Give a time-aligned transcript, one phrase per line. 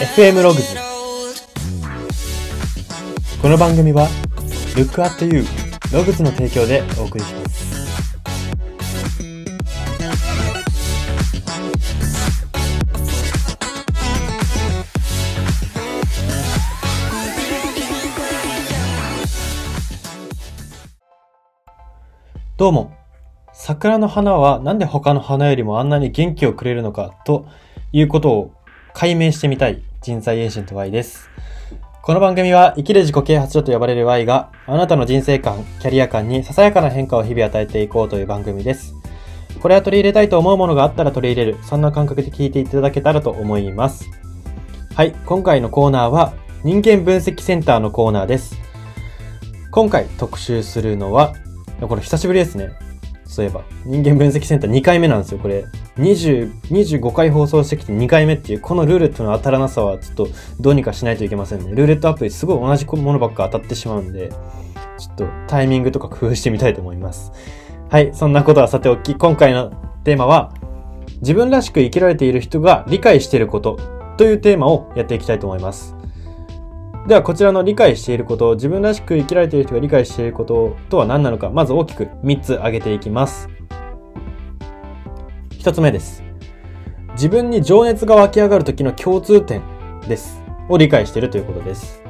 [0.00, 0.76] FM ログズ
[3.42, 4.06] この番組は
[4.76, 5.42] Look at You
[5.92, 7.58] ログズの提供でお送りします。
[22.56, 22.96] どうも。
[23.52, 27.46] 桜の花はなんで他の花よりもあんなに元気をくれるのかと
[27.90, 28.52] いうことを
[28.94, 29.87] 解明してみたい。
[30.00, 31.28] 人材エージェント Y です。
[32.02, 38.94] この番組は生きる自己啓発書と呼ばれる Y があなたの人生観、キャリア観にささやかな変化を日々与えていこうという番組です。
[39.60, 44.08] これは取り入れたいと思うものがあったら取り入れる、そんな感覚で聞いていただけたらと思います。
[44.94, 48.56] はい、今回のコーナーは人間分析センターのコーナーです。
[49.72, 51.34] 今回特集するのは、
[51.80, 52.70] これ久しぶりですね。
[53.24, 55.64] そういえば、人間分析センター2回目なんですよ、これ。
[55.98, 60.28] 20、25回放送してきて2回目っていう、このルーレットの当たらなさはちょっと
[60.60, 61.72] どうにかしないといけませんね。
[61.72, 64.30] ルーレットアプリすごい同じものばっか当たってしまうんで、
[64.98, 67.32] ちょっとタイミングとか工夫してみたいと思います。
[67.90, 69.70] はい、そんなことはさておき、今回の
[70.04, 70.52] テーマは、
[71.20, 73.78] 自分らしく生きられている人が理解していること
[74.18, 75.96] というテーマをやっていきたいと思います。
[77.08, 83.48] ではこちらの理解していること、自分らしく生きられている人が理解していることとは何なのか、まず大きく3つ挙げていきます。
[85.58, 86.22] 1つ目です。
[87.14, 89.60] 自分に情熱が湧き上がる時の共通点
[90.08, 90.40] です。
[90.68, 92.00] を理解しているということです。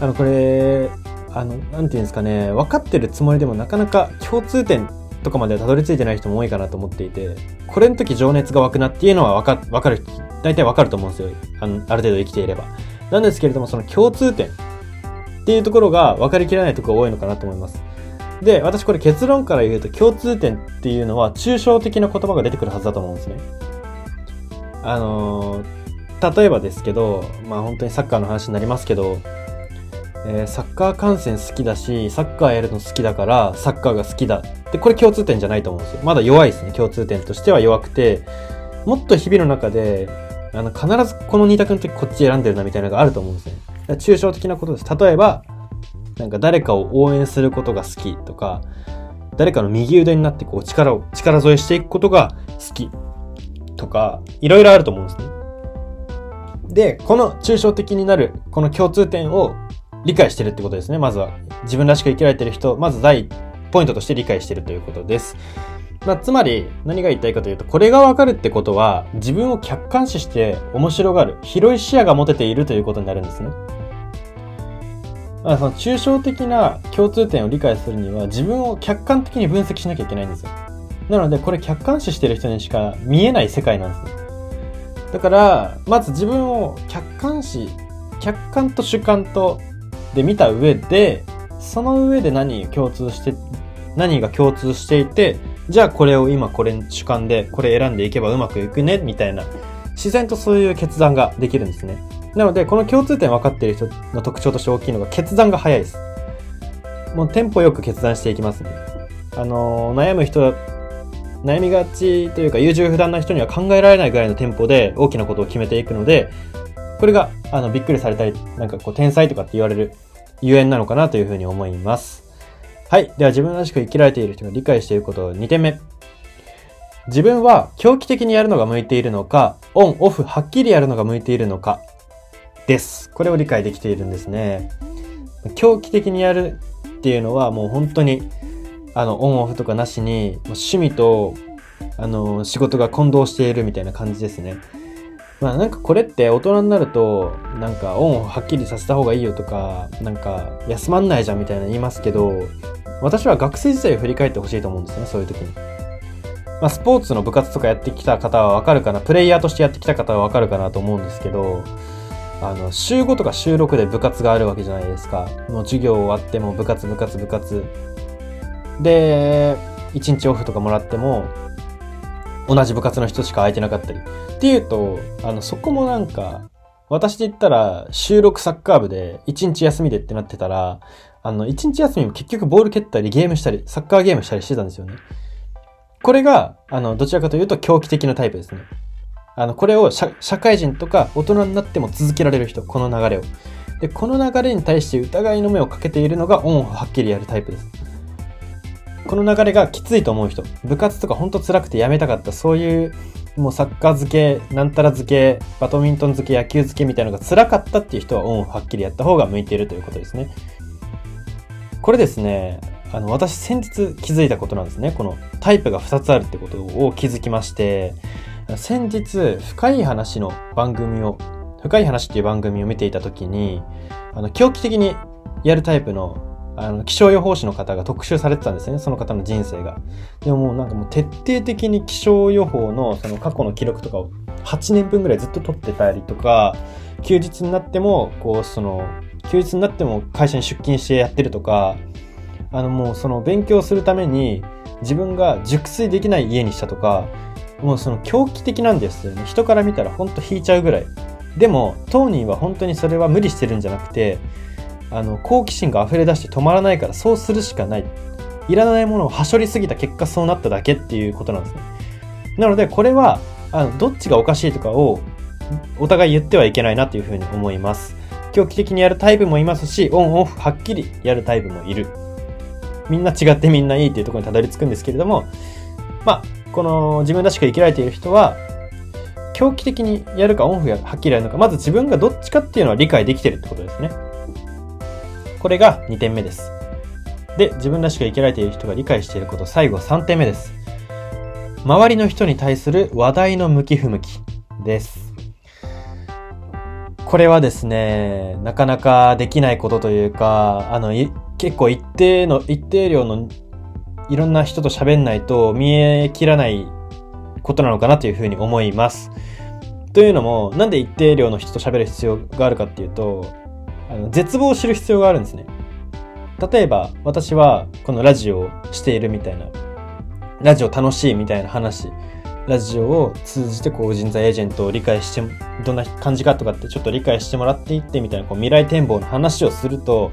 [0.00, 0.90] あの、これ、
[1.32, 4.88] あの、なんていうんですかね、分かってるつもりでもなかなか共通点
[5.22, 7.36] とかまでたどり着いてない人も多いかなと思っていて、
[7.68, 10.04] これの時情熱が湧くなっていうのはわか、わかる、
[10.42, 11.30] 大体わかると思うんですよ。
[11.60, 12.64] あの、ある程度生きていれば。
[13.12, 14.50] なんですけれども、その共通点っ
[15.44, 17.89] ていうところが分かりきらないところが多いのかなと思います。
[18.42, 23.36] で、私これ結論から言うと共通点っていうのは抽象的な言葉が出てくるはずだと思うんですね。
[24.82, 29.18] あのー、例えばですけど、まあ本当にサッカーの話になりますけど、
[30.26, 34.42] えーサッカー観戦好きだし、サッカーやるの好きだから、サッカーが好きだ。
[34.72, 36.00] で、これ共通点じゃないと思うんですよ。
[36.02, 38.22] まだ弱いですね、共通点としては弱くて、
[38.86, 40.08] もっと日々の中で、
[40.52, 43.54] あの、必ずこの二択の時こっち選んでるなみたいなのがあると思うんですね。
[43.88, 44.96] 抽象的なことです。
[44.96, 45.42] 例えば、
[46.20, 48.60] なんか誰かを応援することが好きとか、
[49.36, 52.90] 誰かの右腕になってこう力を、力添えしていくことが好き
[53.76, 55.24] とか、いろいろあると思うんですね。
[56.68, 59.54] で、この抽象的になる、この共通点を
[60.04, 60.98] 理解してるってことですね。
[60.98, 61.30] まずは。
[61.64, 63.30] 自分らしく生きられてる人、まず第一
[63.70, 65.36] ポイントとして理解してるということです。
[66.06, 73.50] まあ、つまり、何が言いたいかというと、これがわかるってことは、自分を客観視して面白がる、広い視野が持てているということになるんですね。
[75.44, 80.50] あ、その抽象的な共通点を理解するには、自分を客観的に分析しなきゃいけないんですよ。
[81.08, 84.20] なので、これ客観視してる人にしか見えない世界なんですね。
[85.12, 87.68] だから、まず自分を客観視、
[88.20, 89.60] 客観と主観と
[90.14, 91.24] で見た上で、
[91.58, 93.34] その上で何共通して、
[93.96, 95.36] 何が共通していて、
[95.68, 99.44] じゃあこれを今これ主観でこれ選んでいけばうまくいくね、みたいな、
[99.92, 101.98] 自然とそういう決断ができるんですね。
[102.34, 105.96] なので、この共通点分かっている人の特徴として大きいのが決断が早いです。
[107.14, 108.70] もうテンポよく決断していきますね。
[109.36, 110.54] あのー悩む人、
[111.44, 116.30] 悩みがちというか優柔不断な人には考えられないぐらいのテンポで大きなことを決めていくので、
[117.00, 119.92] これが、あの、びっくりされたり、なんかこう、天才とかって言われる
[120.42, 122.24] ゆえんなのかなというふうに思います。
[122.90, 123.12] はい。
[123.16, 125.80] では自分らしく生きられている人が理解していること2点目。
[127.06, 131.80] 自分は狂気的にやるのが向いているのか、オン、オフ、はっきりやるのが向いているのか、
[132.70, 133.10] です。
[133.10, 134.70] これを理解できているんですね。
[135.56, 138.22] 狂気的にやるっていうのはもう本当に、
[138.94, 141.34] あの、オンオフとかなしに、趣味と、
[141.96, 144.56] あの、仕事が混同しているみたいな感じですね。
[145.40, 152.30] まあなんかこれって大人になると、なんかオンオフはっきりさせた方がいいよとか、なんか休まんないじゃんみたいな言いますけど、
[153.02, 155.52] 私は学生時代を振り返ってほしいと思うんですね、そういう時に。
[156.60, 161.64] まあスポーツの部活とかやってきた方はわかるかな、プレイヤーとしてやってきた方はわかるかなと思うんですけど、
[162.42, 165.28] あの、週5とか週6で部活があるわけじゃないですか。
[165.48, 167.64] もう授業終わっても部活部活部活。
[168.80, 169.56] で、
[169.92, 171.24] 1日オフとかもらっても、
[172.48, 173.98] 同じ部活の人しか空いてなかったり。
[173.98, 174.02] っ
[174.40, 176.48] ていうと、あの、そこもなんか、
[176.88, 180.80] 私で言ったら、収録サッカー部で、1日休みでってなってたら、
[181.22, 184.94] あの、1日休みも結局ボール蹴ったり、ゲームしたり、サッカーゲームしたりしてたんですよね。
[186.02, 188.62] これが、あの、どちらかというと狂気的なタイプですね。
[189.40, 193.22] あの、これを社会人とか大人になっても続けられる人、この流れを。
[193.80, 197.66] で、この流れに対して疑いの目をかけているのがオンオフはっきりやるタイプです。
[199.06, 202.94] この流れがきついと思う人、部活とかほんと辛くてやめたかった、そういう
[203.38, 210.28] もうサッカー漬け、なんたら漬け、バドミントン漬け、野球漬けみたいなのが辛かったっていう人はオンはっきりやった方が向いているということですね。
[211.80, 212.60] これですね、
[212.92, 214.92] あの、私先日気づいたことなんですね。
[214.92, 217.94] このタイプが2つあるってことを気づきまして、
[218.56, 221.18] 先日、深い話の番組を、
[221.62, 223.62] 深い話っていう番組を見ていたときに、
[224.14, 224.96] あの、狂気的に
[225.44, 226.26] やるタイプの
[226.56, 228.78] あの、気象予報士の方が特集されてたんですね。
[228.78, 229.80] その方の人生が。
[230.20, 234.10] でももうなんかもう徹底的に気象予報のその過去の記録とかを
[234.44, 236.54] 8年分ぐらいずっと撮ってたりとか、
[237.02, 238.86] 休日になっても、こう、その、
[239.30, 241.76] 休日になっても会社に出勤してやってるとか、
[242.52, 244.42] あのもうその勉強するために
[244.82, 247.06] 自分が熟睡できない家にしたとか、
[247.62, 249.22] もうその狂気的なんですよね。
[249.26, 250.86] 人から見たらほんと引いちゃうぐらい。
[251.36, 254.18] でも、当人は本当にそれは無理してるんじゃなくて、
[254.90, 257.84] あの、好奇心が溢れ出して止まらないからそうするしかない。
[258.48, 261.60] いらないものをはしょりすぎた結果そうなっただけっていうことなんですね。
[262.38, 263.20] なので、これは、
[263.52, 265.00] あの、どっちがおかしいとかを
[265.78, 267.96] お互い言ってはいけないなというふうに思います。
[268.32, 271.86] 狂気的にやるタイプもいますし、オンオフはっきりやるタイプもいる。
[272.88, 275.24] みんな違ってみんないいっていうところにたどり着くんですけれども、
[276.04, 278.36] まあ、この自分らしく生きられている人は、
[279.34, 283.90] 狂気的にやるかオンフははっきりやるのか、まず自分がどっちかっていうのは理解できてるってことですね。
[285.38, 286.50] これが2点目です。
[287.38, 290.52] で、自分らしく生きられている人が理解していること、最後3点目です。
[291.64, 294.20] 周りの人に対する話題の向き不向き
[294.64, 295.14] です。
[297.04, 300.92] これはですね、なかなかできないことというか、あの、
[301.38, 303.28] 結構一定の、一定量の
[304.10, 306.66] いろんな人と喋んないと見えきらない
[307.42, 309.10] ことなのかなというふうに思います。
[309.92, 313.34] というのも、なんで一定量の人と喋る必要があるかっていうと、
[313.88, 315.46] あの絶望を知る必要があるんですね。
[316.52, 319.46] 例えば、私はこのラジオをしているみたいな、
[320.42, 321.88] ラジオ楽しいみたいな話、
[322.48, 325.22] ラジオを通じてこう人材エージェントを理解して、
[325.64, 330.10] どんな感じかとかってちょっと理解してもらっていってみたいなこう未来展望の話をすると、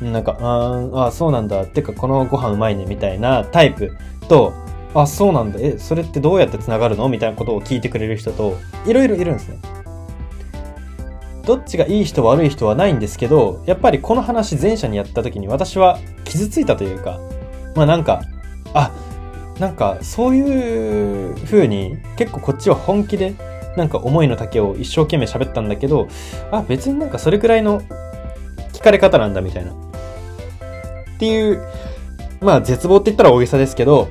[0.00, 1.62] なんか、ああ、そうなんだ。
[1.62, 3.96] ってか、このご飯うまいね、みたいなタイプ
[4.28, 4.52] と、
[4.94, 5.58] あ、そうなんだ。
[5.60, 7.08] え、それってどうやって繋がるの？
[7.08, 8.56] みたいなことを聞いてくれる人と、
[8.86, 9.58] いろいろいるんですね。
[11.44, 17.18] どっちがいい人悪い人はないんですけど、やっぱりこの話前者にやった時に私は傷ついたというか、
[17.74, 18.22] まあなんか、
[18.72, 18.92] あ、
[19.58, 23.34] なんかそういう風に結構こっちは本気で
[23.76, 26.08] なんか思いの丈を一生懸命喋ったんだけど、
[26.50, 27.82] あ、別になんかそれくらいの
[28.84, 29.72] 聞かれ方なんだみたいな。
[29.72, 29.74] っ
[31.18, 31.66] ていう、
[32.42, 34.10] まあ絶望って言ったら大げさですけど、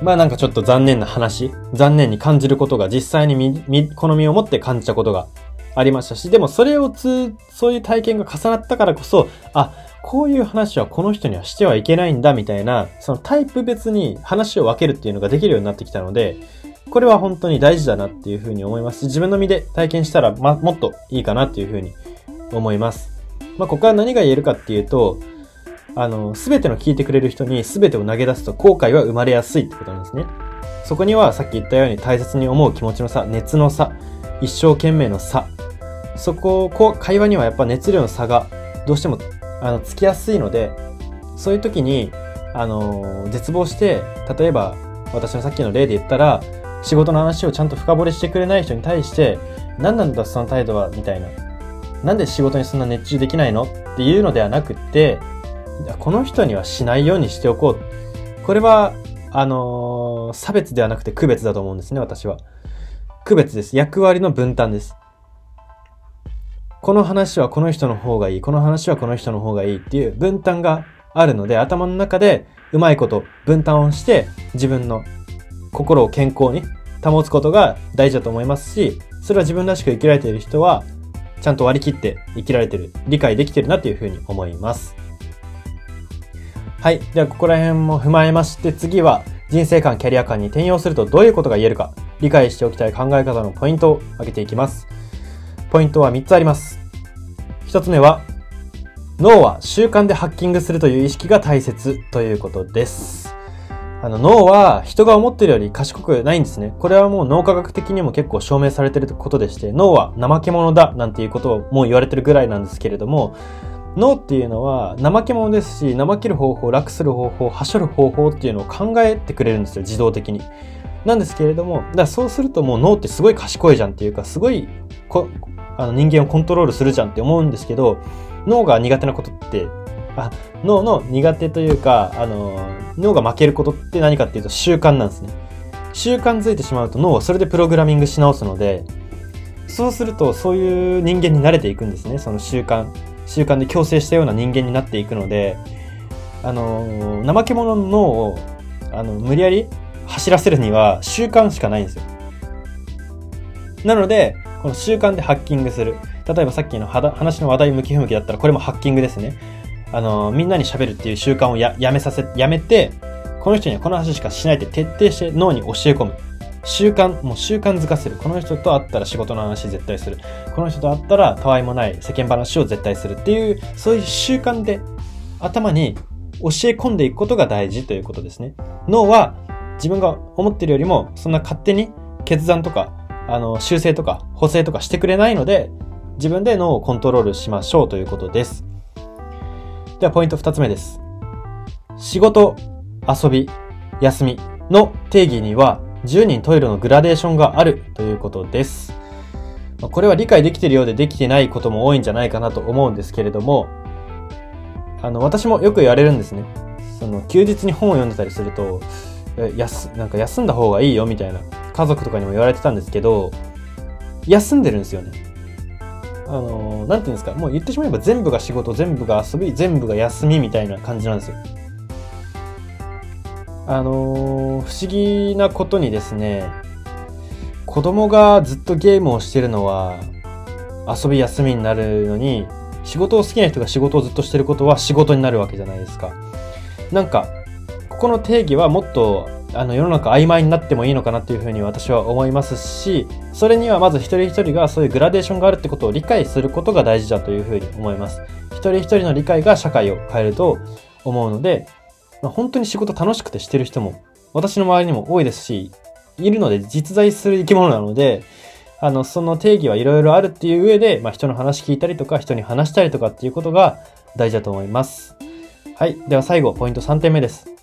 [0.00, 5.26] まあなんかちょっと残念な話、残念に感じることが実際にみ、み、好みを持って感じたことが
[5.76, 16.38] ありましたし、でもそれをつ、そういう体験が重なったからこそ、あ、こういう話はこの人にはしてはいけないんだみたいな、そのタイプ別に話を分けるっていうのができるようになってきたので、
[16.88, 21.92] これは本当に大事だなっていうふうに思いますし、自分の身で体験したら、ま、もっといいかなっていうふうに
[22.50, 23.13] 思います。
[23.58, 25.18] まあ、ここは何が言えるかっていうと、
[25.96, 30.24] あの、すべての聞いてくれる人にすべてを投げ出すと後悔は生まれやすいってことなんですね。
[30.84, 33.92] そこにはさっき言ったように大切に思う気持ちの差、熱の差、
[34.40, 35.48] 一生懸命の差、
[36.16, 38.46] そこを、こう、会話にはやっぱ熱量の差が
[38.86, 39.18] どうしても、
[39.60, 40.70] あの、つきやすいので、
[41.36, 42.12] そういう時に、
[42.54, 44.02] あの、絶望して、
[44.38, 44.76] 例えば、
[45.12, 46.42] 私のさっきの例で言ったら、
[46.82, 49.38] 仕事の話をちゃんと深掘りしてくれない人に対して、
[49.78, 51.28] 何なんだその態度は、みたいな。
[52.04, 53.62] なんで仕事にそんな熱中できないの？
[53.62, 55.18] っていうのではなくて、
[55.98, 57.80] この人にはしないようにしておこう。
[58.44, 58.92] これは、
[59.32, 62.36] あのー、差別ではなくて区別だと思うんですね、私は。
[63.24, 63.74] 区別です。
[63.76, 64.94] 役割の分担です。
[66.82, 70.84] この話はこの人の方がいい、この話はこの人の方がいいっていう分担が
[71.14, 75.02] あるので、頭の中でうまいこと分担をして自分の
[75.72, 76.62] 心を健康に
[77.02, 80.84] 保つことが大事だと思いますし、それは自分らしく生きられている人は、
[81.44, 84.96] ちゃんと割り切って生きられてる、理解できてるなというふうに思います。
[86.80, 87.00] はい。
[87.12, 94.88] では、ここら辺も踏まえまして、次は、人生観、キャリア観に転用するとどういうことが言えるか、理解しておきたい考え方のポイントを挙げていきます。
[95.68, 96.78] ポイントは3つあります。
[97.66, 98.22] 1つ目は、
[99.18, 103.23] 脳は習慣でハッキングするという意識が大切ということです。
[104.04, 106.74] あの脳は人が思ってるより賢くないんですね。
[106.78, 113.34] これはもう脳科学的にも結構証明されてることでして、脳は怠け者だなんていうことをもう言われてるぐらいなんですけれども、
[113.96, 120.42] 脳っていうのは怠け者ですし、怠ける方法、楽する方法、はしょる方法っていうのを考えてくれるんですよ、自動的に。
[121.06, 124.68] なんですけれども、だからそうするともう脳ってすごい賢いじゃんっていうか、すごい
[125.78, 127.96] あの人間をコントロールするじゃんって思うんですけど、
[128.46, 129.66] 脳が苦手なことって、
[130.16, 130.30] あ
[130.62, 132.58] 脳の苦手というか、あの、
[132.96, 135.30] 脳が負けることって何かっていうと習慣なんですね。
[135.92, 138.84] 習慣づいてしまうと脳はそれでプログラミングし直すので、
[139.66, 142.18] そうするとそういう人間に慣れていくんですね。
[142.18, 142.86] その習慣。
[143.26, 145.56] 習慣で強制したような人間になっていくので、
[146.42, 148.38] あの、怠け者の脳を、
[148.92, 149.66] あの、無理やり
[150.06, 152.02] 走らせるには習慣しかないんですよ。
[153.84, 155.96] なので、この習慣でハッキングする。
[156.26, 159.38] 例えばさっきの話の話題向き不向きだったら、これもハッキングですね。
[159.94, 162.90] あの、みんなに喋るっていう習慣をやめさせ、やめて、
[163.40, 166.14] この人にはこの話しかしないって徹底して脳に教え込む。
[166.64, 168.16] 習慣、もう習慣づかせる。
[168.16, 170.18] この人と会ったら仕事の話絶対する。
[170.56, 174.80] この人と会ったらたわいもない世間話を絶対するっていう、そういう習慣で
[175.38, 175.94] 頭に
[176.40, 178.54] 教え込んでいくことが大事ということですね。
[178.88, 179.36] 脳は
[179.76, 181.90] 自分が思ってるよりもそんな勝手に
[182.24, 182.92] 決断とか、
[183.28, 185.70] あの、修正とか補正とかしてくれないので、
[186.16, 188.64] 自分で脳をコントロールしましょうということです。
[190.00, 191.00] ではポイント二つ目です。
[191.96, 192.56] 仕事、
[193.08, 193.48] 遊び、
[194.00, 198.92] 休みの定義には10人トイレのグラデーションがあるということです。
[199.80, 203.68] これは理解できているようでできてないことも多いんじゃないかなと思うんですけれども、
[205.00, 206.42] あの、私もよく言われるんですね。
[206.98, 208.80] その、休日に本を読んでたりすると、
[209.56, 211.40] やす、なんか休んだ方がいいよみたいな、
[211.72, 213.30] 家族とかにも言われてたんですけど、
[214.26, 215.33] 休んでるんですよね。
[216.34, 221.36] あの、なんていうんですか、もう言ってしまえば全部が仕事、全部が遊び、全部が休みみたいな感じなんですよ。
[223.68, 226.50] あのー、不思議なことにですね、
[227.66, 230.00] 子供がずっとゲームをしてるのは
[230.86, 232.48] 遊び休みになるのに、
[232.82, 236.12] 仕事を好きな人が仕事をずっとしてることは仕事になるわけじゃないですか。
[236.90, 237.28] なんか、
[237.88, 248.20] ここの定義はもっとあの世の中曖昧になってもいいのかなっていうふうに私は思いますし、それにはまず一人一人がそういうグラデーションがあるってことを理解することが大事だというふうに思います。
[248.52, 250.58] 一人一人の理解が社会を変えると
[251.04, 251.66] 思うので、
[252.22, 255.70] まあ、本当に仕事楽しくてしてる人も、私の周りにも多いですし、
[256.18, 258.24] いるので実在する生き物なので、
[258.80, 263.78] あの、その定義はいろいろあるっていう上で、まあ、人の話聞いたりとか、人に話したりとかっていうことが
[264.16, 265.16] 大事だと思います。
[265.76, 265.96] はい。
[266.08, 267.53] では最後、ポイント3点目です。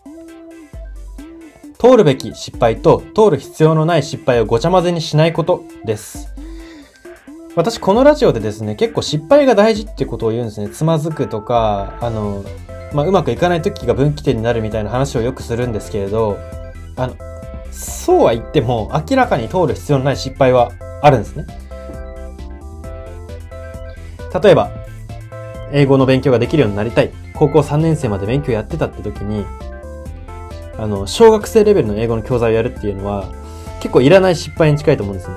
[1.82, 6.32] 通るべき失敗と通る必要のない失敗をごちゃ混ぜにしないことです。
[7.56, 10.70] 私、このラジオでですね、結構失敗が大事ってことを言うんですね。
[10.70, 12.46] つまずくとか、あの、
[12.94, 16.38] まあ、うまくいかない時が分岐点になるみたいな話をよくするんですけれど、
[16.98, 17.16] あの、
[17.72, 20.72] そうは言っても明らかに通る必要のない失敗は
[21.02, 21.48] あるんですね。
[24.40, 24.70] 例えば、
[25.72, 27.12] 英語の勉強ができるようになりたい。
[27.34, 29.48] 高校3年生まで勉強やってたって時に、
[30.82, 33.32] あの、小学生レベルの英語の教材をやるっていうのは、
[33.82, 35.36] 結構いらない失敗に近いと思うんですね。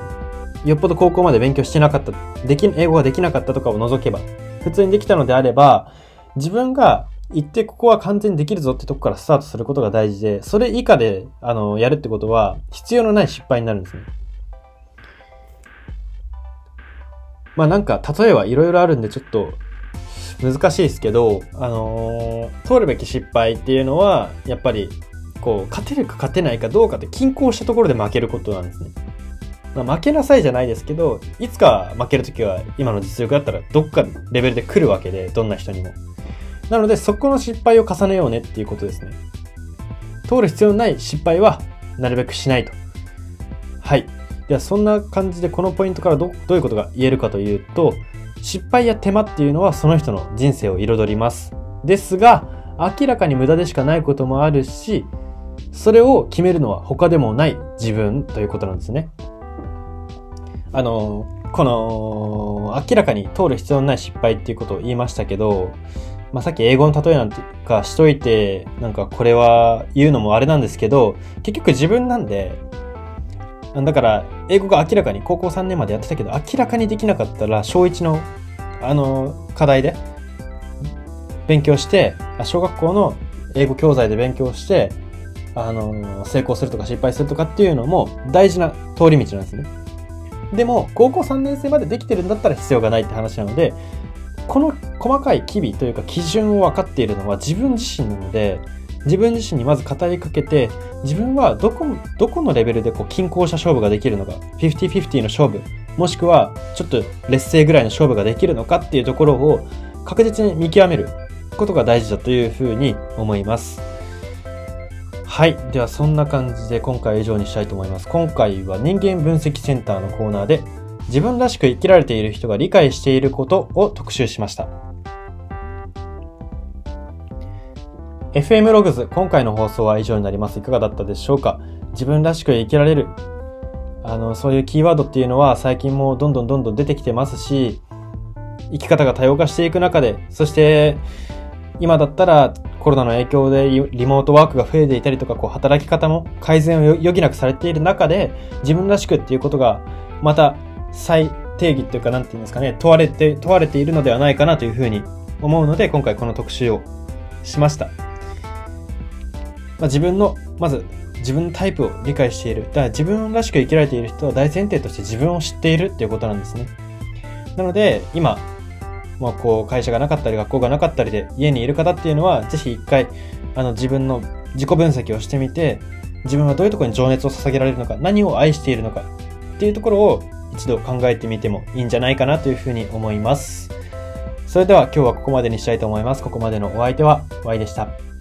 [0.64, 2.12] よっぽど高校まで勉強してなかった、
[2.46, 4.20] でき、英語ができなかったとかを除けば、
[4.62, 5.92] 普通にできたのであれば、
[6.36, 14.02] 自分が行ってここは完全にできるぞってとこからスタートすることが大事で、それ以下で、あの、やるってことは、必要のない失敗になるんですね。
[17.54, 19.52] まあなんか、例えはいろいろあるんで、ちょっと、
[20.42, 24.88] 難しいですけど、あのー、通るべき失敗っていうのは、やっぱり、
[25.44, 28.90] こう、勝てるか勝てないかどうかって均衡したところで負けることなんですね。
[29.74, 35.92] まあ、負けなさいじゃないですけど、いつか負けるときは今の実力だったらどっかレベルで来るわけで、どんな人にも。
[36.70, 39.12] なので、そこの失敗を重ねようねっていうことですね。
[40.26, 41.60] 通る必要のない失敗は、
[41.98, 42.72] なるべくしないと。
[43.80, 44.06] はい。
[44.48, 47.92] では、そんな感じでこのポイントからどどういうことが言えるかというと、
[48.40, 51.52] 失敗や手間っていうのはその人の人生を彩ります。
[51.84, 52.48] ですが、
[52.78, 55.04] 明らかに無駄でしかないこともあるし、
[55.72, 59.08] それを決めるのは他でもない自分ということなんですね。
[60.72, 65.70] あの、この、明らかに通る必要のない失敗っていうことを言いましたけど、
[66.32, 72.58] まあ、さっき英語の例えなんてかしといて、なんかこれは言うのもあれなんですけど、結局自分なんで、
[73.74, 78.20] だから、英語が明らかに高校3年までやってたけど、明らかにできなかったら、小1の、
[78.82, 79.96] あの、課題で、
[81.48, 83.14] 勉強して、小学校の
[83.54, 84.90] 英語教材で勉強して、
[85.54, 89.64] あの、成功するとか失敗するとかっていうのも大事な通り道なんですね。
[90.52, 93.72] でも、高校3年生までできてるんだったら必要がないって話なので、
[94.46, 98.60] この細かい機微というか基準を分かっているのは自分自身なので、
[99.04, 100.70] 自分自身にまず語りかけて、
[101.02, 101.86] 自分はどこ、
[102.18, 105.60] どこのレベルでこう均衡した勝負ができるのか、50-50の勝負、
[105.96, 109.66] もしくはちょっと劣勢ぐらいの勝負ができるのかっていうところを
[110.04, 111.08] 確実に見極める
[111.56, 113.93] ことが大事だというふうに思います。
[115.26, 115.56] はい。
[115.72, 118.08] ではそんな感じで今回は以上にしたいと思います。
[118.08, 120.62] 今回は人間分析センターのコーナーで
[121.08, 124.68] 自分らしく生きられている人が理解していることを特集しました。
[128.32, 130.58] FM ログズ、今回の放送は以上になります。
[130.58, 131.60] いかがだったでしょうか？
[131.92, 133.08] 自分らしく生きられる。
[134.02, 137.80] あの、そういうキーワードっていうのは最近もどんどんどんどん出てきてますし、
[138.70, 140.96] 生き方が多様化していく中で、そして、
[141.80, 142.54] 今だったら
[142.84, 149.80] コロナの影響でリモートワークが増えていたりとか、こう働き方も改善を余儀なくされている中で、自分らしくっていうことが、
[150.20, 150.54] また
[150.92, 155.02] 再定義っていうか、なんていうんですかね、問われて、問われているのではないかなというふうに
[155.40, 156.82] 思うので、今回この特集を
[157.42, 157.86] しました。
[157.86, 160.84] まあ、自分の、まず、
[161.20, 162.64] 自分のタイプを理解している。
[162.64, 166.66] だから自分らしく生きられている人は大前提として自分を知っているっていうことなんですね。
[167.56, 168.38] なので、今、
[169.24, 173.08] まあ、こう、会社がなかったり、学校がなかったりで、家にいる方っていうのは、是非一回、
[173.54, 174.20] あの、自分の
[174.54, 175.80] 自己分析をしてみて、
[176.24, 179.02] 自分はどういうところに情熱を捧げられるのか、何を愛しているのか、
[179.56, 183.70] っていうところを一度考えてみてもいいんじゃないかなというふうに思います。
[184.46, 186.22] それでは今日はここまでにしたいと思います。
[186.22, 188.13] ここまでのお相手は Y でした。